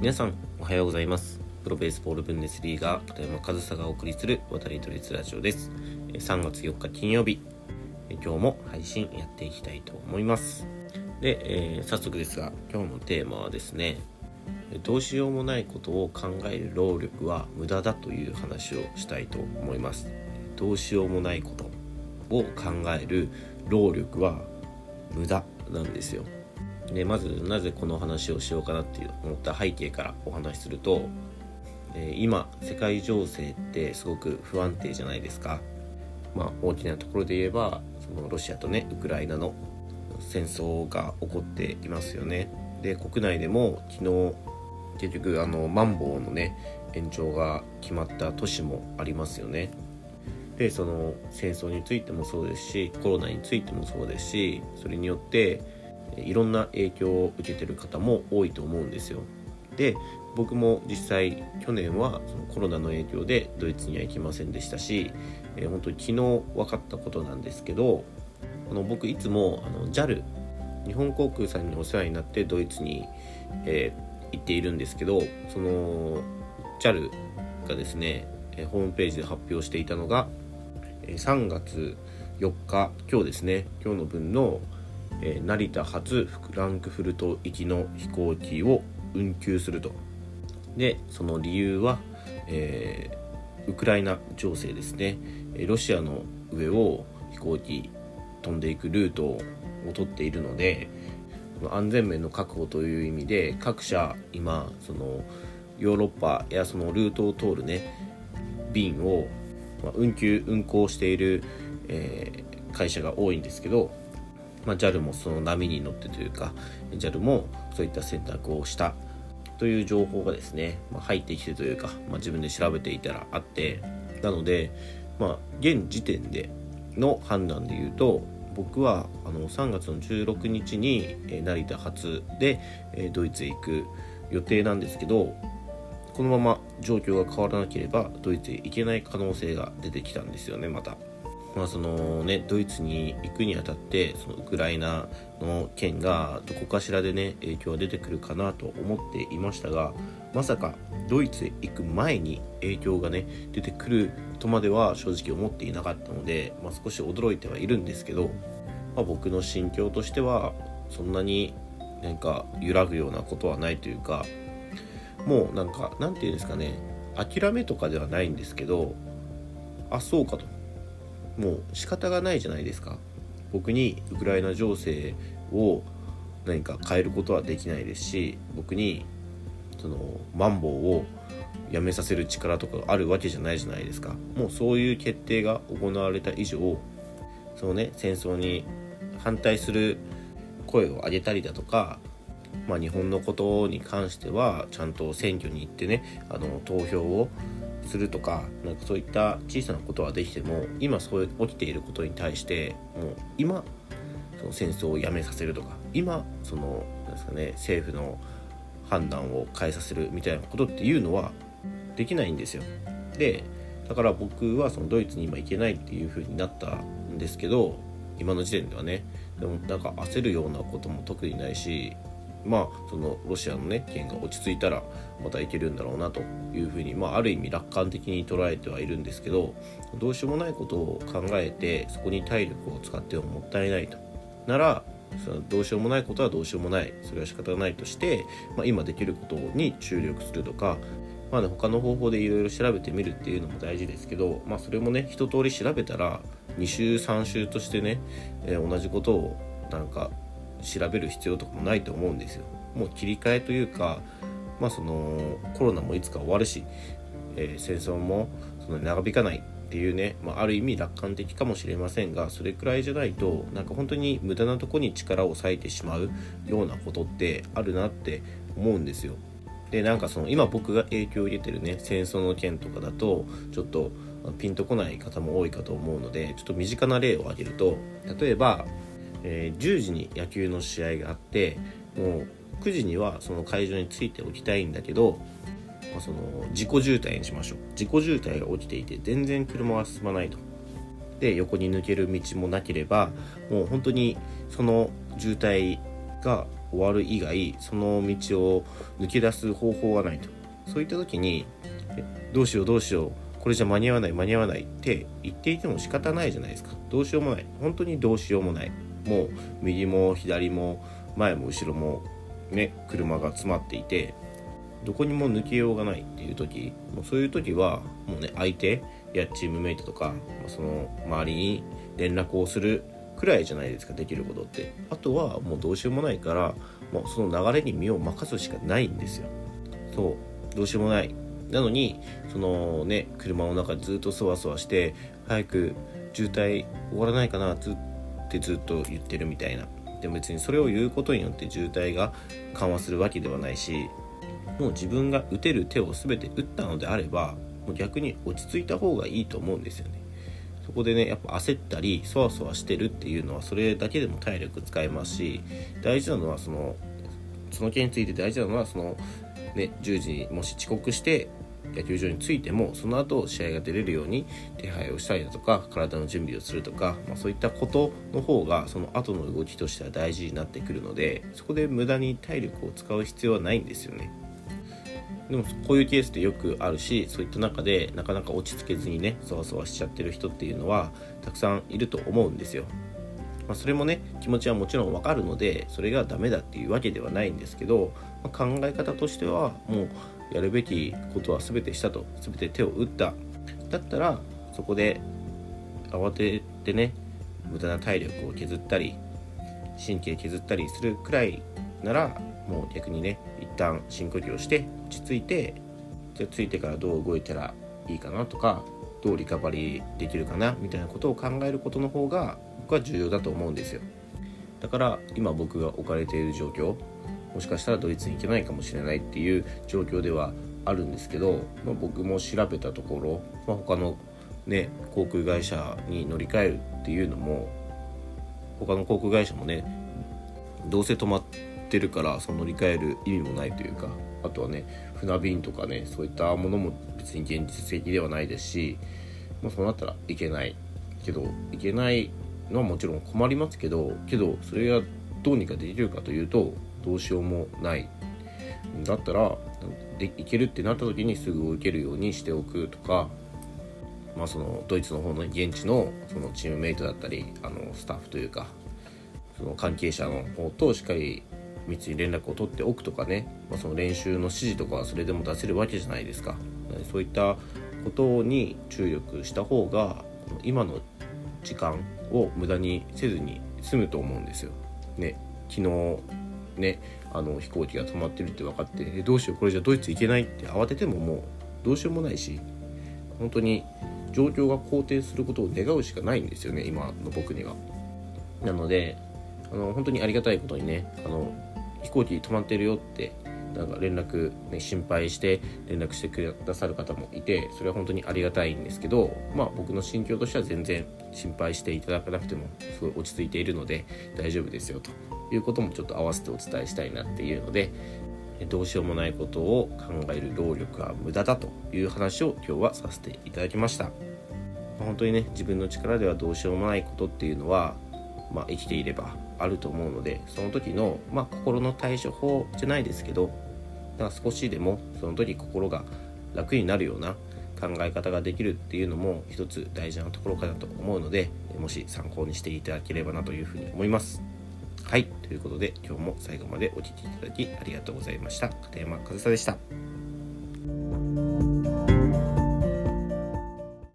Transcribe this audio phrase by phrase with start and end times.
[0.00, 1.40] 皆さんおはようございます。
[1.64, 5.72] プロベースボールブンデスリーガー片山和沙がお送りする渡り鳥ラジオです。
[6.12, 7.40] 3月4日金曜日。
[8.08, 10.68] 今日も配信やっていきたいと思います。
[11.20, 13.98] で、えー、早速ですが今日のテーマはですね
[14.84, 20.06] どうしようもないことを考える労力は無駄だという話をしたいと思います。
[20.54, 21.64] どうしようもないこと
[22.30, 23.30] を考える
[23.68, 24.42] 労力は
[25.12, 26.22] 無駄なんですよ。
[26.92, 31.02] でまずなぜこの話をしようかなっていう思った背景からお話しすると、
[31.94, 35.60] え、今世界情勢ってすごく不安定じゃないですか。
[36.34, 39.54] まあ大きなところで言えばそのロシアとねウクライナの
[40.20, 42.50] 戦争が起こっていますよね。
[42.82, 44.34] で国内でも昨日
[44.98, 46.56] 結局あのマンボウのね
[46.94, 49.70] 延長が決まった都市もありますよね。
[50.56, 55.62] でその戦争についてもそうですしコロナについてもそうですしそれによって
[56.16, 59.20] いろんな影響を受けてる方も多いと思うんですよ。
[59.76, 59.96] で
[60.36, 65.12] 僕も実際去年はそのコロナの影響でドイツには行きませんでしたし、
[65.56, 68.04] えー、本当に昨日分かったことなんですけど
[68.70, 70.22] あの僕いつもあの JAL
[70.86, 73.06] 日本航空さんにお世話になってドイツに、
[73.64, 76.22] えー、行っているんですけどその
[76.80, 77.10] JAL
[77.68, 78.26] がですね
[78.56, 80.28] えホームページで発表していたのが
[81.02, 81.96] え3月
[82.40, 84.60] 4日今日ですね今日の分の
[85.20, 88.82] 成田発フランクフルト行きの飛行機を
[89.14, 89.92] 運休すると。
[90.76, 91.98] でその理由は、
[92.46, 95.18] えー、ウクライナ情勢ですね。
[95.66, 97.90] ロシアの上を飛行機
[98.42, 99.40] 飛んでいくルートを
[99.92, 100.88] 取っているので
[101.70, 105.24] 安全面の確保という意味で各社今その
[105.78, 108.08] ヨーロッパやそのルートを通るね
[108.72, 109.26] 便を、
[109.94, 111.42] 運休運行している、
[112.72, 113.90] 会社が多いんですけど、
[114.68, 116.52] まあ、JAL もその波に乗ってというか
[116.92, 118.92] JAL もそういった選択をした
[119.56, 123.80] という情報がですね、まあ、入ってきてというか、まあ、自分で調べていたらあって
[124.22, 124.70] なので、
[125.18, 126.50] まあ、現時点で
[126.98, 128.22] の判断で言うと
[128.54, 132.60] 僕はあの3月の16日に成田発で
[133.14, 133.86] ドイツへ行く
[134.30, 135.34] 予定なんですけど
[136.12, 140.98] このまま状況が変わらなければドイツへ行けない可能性が出てきたんですよねまた。
[141.56, 145.08] まあそのね、ドイツに行くにあたってそのウクライナ
[145.40, 149.92] の件がどこかしらでね影響が出てくるかなと思っていましたが
[150.34, 150.74] まさか
[151.08, 158.30] ドイツへ行く前に影響がね出てくるとまでは正直思っていなかったので、まあ、少し驚いてはいるんですけど、
[158.94, 160.52] まあ、僕の心境としては
[160.90, 161.54] そんなに
[162.02, 164.24] なんか揺らぐようなことはないというか
[165.26, 166.78] もうなんかなんていうんですかね
[167.16, 168.94] 諦めとかではないんですけど
[169.90, 170.57] あそうかと。
[171.38, 172.98] もう仕方がないじゃないですか。
[173.52, 175.14] 僕にウクライナ情勢
[175.52, 175.82] を
[176.44, 179.06] 何か変えることはできないですし僕に
[179.78, 181.06] そのマンボウを
[181.70, 184.14] やめさせる力とかがあるわけじゃないじゃないですか。
[184.36, 186.78] もうそういう決定が行われた以上
[187.56, 188.64] そのね戦争に
[189.18, 189.98] 反対する
[190.66, 191.98] 声を上げたりだとか、
[192.68, 197.28] まあ、日本のことに関してはちゃんと選挙に行ってねあの投票を
[197.88, 203.64] するとかなんかそういった小さなことはできても今そう起きていることに対してもう今
[204.38, 208.20] その戦争をやめさせるとか今そのなんですかね政府の
[208.88, 211.32] 判断を変えさせるみたいなことっていうのは
[211.96, 212.62] できないんですよ。
[213.16, 213.42] で
[213.88, 217.80] だから僕はそのドイツに今行けないっていう風になったんですけど
[218.18, 219.04] 今の時点ではね
[219.40, 221.96] でもなんか焦るようなことも特にないし
[222.44, 224.82] まあそのロシアのね件が落ち着いたら
[225.22, 226.20] またいけるんだろうなと
[226.52, 229.54] いうふうに、まあ、ある意味楽観的に捉えてはいるんですけど
[229.98, 233.98] どうしようもないことを考えてそこに体力を使ってももったいないと。
[234.46, 234.82] なら
[235.24, 236.92] そのどうしようもないことはどうしようもない。
[237.02, 238.24] それは仕方ないとして、
[238.56, 240.76] まあ、今できることに注力するとか
[241.30, 246.20] まあね、他の方法でいろいろ調べてみるっていうのも大事ですけど、まあ、それもね一通り調べたら
[246.58, 248.00] 2週3週としてね、
[248.44, 250.10] えー、同じことをなんか
[250.62, 252.44] 調べる必要とかもないと思うんですよ。
[252.74, 254.00] もう切り替えというか、
[254.60, 256.64] まあ、そのコロナもいつか終わるし、
[257.36, 258.28] えー、戦争も
[258.64, 266.10] その長引かないっていうね、まあ、ある意味楽観的かもしれませんがそれくらいじゃないとなんか本当に無駄なとこに力を割いてしまう
[266.46, 268.22] ようなことってあるなって
[268.56, 269.14] 思うんですよ。
[269.70, 273.92] でなんかその今僕が影響を受けてるね戦争の件とかだとちょっと
[274.38, 277.76] ピンとこない方も多いかと思うのでちょっと身近な例を挙げると
[278.18, 278.64] 例えば
[279.24, 281.58] えー、10時に野球の試合があって
[281.96, 282.28] もう
[282.60, 285.18] 9時にはその会場に着いておきたいんだけど、
[285.92, 286.16] まあ、その
[286.50, 287.58] 自己渋滞にしましょう。
[287.72, 290.38] 自己渋滞が起きていて全然車は進まないと。
[291.20, 293.10] で横に抜ける道もなければ
[293.50, 294.16] もう本当に
[294.50, 295.78] その渋滞
[296.22, 298.64] が終わる以外その道を
[299.00, 300.28] 抜け出す方法がないと。
[300.66, 301.46] そういった時に
[302.32, 306.70] どうしようどうしようこれじゃ間に合わない間に合わないって言っていても仕方ないじゃないですか。
[306.90, 307.46] どうしようもない。
[307.60, 308.72] 本当にどうしようもない。
[309.08, 309.30] もう
[309.62, 310.84] 右も左も
[311.16, 312.04] 前も後ろも
[312.50, 314.14] ね車が詰まっていて
[314.84, 318.82] どこにも抜けようがないっていう時もうそういう時はもうね相手
[319.12, 320.14] やチームメイトとか
[320.46, 321.64] その周りに
[321.96, 322.84] 連絡をする
[323.16, 324.72] くらいじゃないですかできることって。
[324.90, 326.54] あとはもうどうしようもないから
[326.92, 329.28] もうその流れに身を任すしかないんですよ。
[329.94, 330.16] そ
[330.52, 331.12] うどうしようもない。
[331.50, 332.00] なのに
[332.30, 334.94] そのね車の中でずっとそわそわして
[335.26, 335.74] 早く
[336.12, 337.76] 渋滞終わらないかなずっ
[338.28, 339.66] ってずっと言ってるみたいな。
[340.00, 342.12] でも別にそれを言うことによって渋滞が
[342.54, 343.88] 緩和するわけではないし
[344.60, 347.34] もう自分が打てる手を全て打ったのであれば
[347.66, 350.00] もう逆に落ち着いた方がいいと思うんですよね。
[350.64, 355.40] そこでねやっぱ焦ったりそわそわしてるっていうのはそれだけでも体力使えますし
[355.82, 356.76] 大事なのはその
[357.50, 358.96] その件について大事なのはその
[359.54, 361.28] ね10時にもし遅刻して
[361.74, 364.26] 野球場に着いてもその後試合が出れるように
[364.56, 374.10] 手配をしたりだとか体の準備をするとか、まあ、そういったことの方がその後の動きとしては大事になってくるのでそこで無駄に体力を使う必要はないんですよね。
[375.30, 380.90] でもこういうケースってよくあるしそういった中でなかなか落ち着けずにねそわそわしちゃってる人っていうのは
[381.22, 382.64] たくさんいると思うんですよ。
[383.46, 387.92] まあ、それもね気持ちはもちろんわかるのでそれがダメだっていうわけではないんですけど、
[388.22, 389.88] まあ、考え方としてはもう
[390.32, 393.14] やるべきことは全てしたと全て手を打った。
[393.70, 394.20] だったら
[394.54, 395.00] そこで
[395.90, 396.94] 慌ててね
[397.50, 398.94] 無駄な体力を削ったり
[399.84, 401.42] 神経削ったりするくらい
[401.82, 405.54] ならもう逆にね一旦深呼吸をして落ち着いて
[406.14, 407.54] じゃあついてからどう動いたら
[407.88, 408.62] いいかなとか
[409.02, 413.80] どうリカバリーできるかなみたいなことを考えることの方が僕は重要だと思うんですよ。
[414.60, 416.74] だから今僕が置かれている状況
[417.34, 420.32] もしかしたらドイツに行けないかもしれないっていう状況では
[420.64, 423.96] あるんですけど、まあ、僕も調べたところ、まあ、他の
[424.46, 427.48] ね航空会社に乗り換えるっていうのも
[428.58, 429.64] 他の航空会社もね
[430.66, 431.22] どうせ止まっ
[431.70, 433.88] てるからその乗り換える意味もないというか
[434.24, 438.78] あとはね船便とかねそういったものも別に現実的ではないですし、
[439.42, 440.56] まあ、そうなったらいけない
[441.04, 442.10] けどいけない
[442.50, 444.84] のはもちろん困りますけどけどそれが
[445.22, 446.54] どうにかできるかというと
[446.88, 447.88] どうしようもない。
[448.84, 449.36] だったら
[449.98, 453.08] でいけるってなった時にすぐ動けるようにしておくとか
[454.16, 458.46] まあそのドイツの方の現地のそのチームメイトだったりあのスタッフというか
[459.36, 461.22] その関係者の方としっかり
[461.66, 466.36] 密に連絡を取っておくとかね、まあ、その練習の指示とかはそれでも出せるわけじゃないですか。
[466.90, 467.36] そういった
[467.84, 470.04] ことに注力した方が
[470.42, 470.80] 今の
[471.42, 471.80] 時間
[472.10, 474.52] を無駄にせずに済むと思うんですよ。
[474.96, 475.18] ね
[475.48, 475.98] 昨日
[476.58, 476.80] ね
[477.12, 481.22] あの飛行機が止まってるって分かってえどうしようこれじゃドイツ行けないって慌ててももう
[481.64, 482.40] どうしようもないし
[483.18, 483.64] 本当に
[484.12, 487.54] 状況が好転することを願うしかないんですよね今の僕には。
[488.42, 488.96] なので
[489.52, 491.32] あの本当にありがたいことにねあの
[491.82, 493.12] 飛行機止まってるよって
[493.54, 503.84] なんか連絡、ね、心配して連絡してくださる方もいてそれは本当にありがたいんですけどまあ僕の心境としては全然心配していただかなくてもすごい落ち着いているので
[504.16, 504.90] 大丈夫ですよと
[505.32, 507.70] いうこともちょっと合わせてお伝えしたいなっていうので
[508.48, 513.90] どうしようもないことを考える労力は無駄だという話を今日はさせていただきました
[514.78, 517.74] 本当にね自分の力ではどうしようもないことっていうのは、
[518.32, 523.30] まあ、生きていればあると思うのでその時の、まあ、心の対処法じゃないですけど
[523.98, 525.84] だから少しでもその時心が
[526.34, 527.16] 楽になるような
[527.60, 534.22] 考え方ができるっていうのも一つ大事なところかなと思うのでもし参考にしていただければなというふうに思います。
[534.88, 540.07] はいということで今日も最後までお聴きいただきありがとうございました片山和沙でした。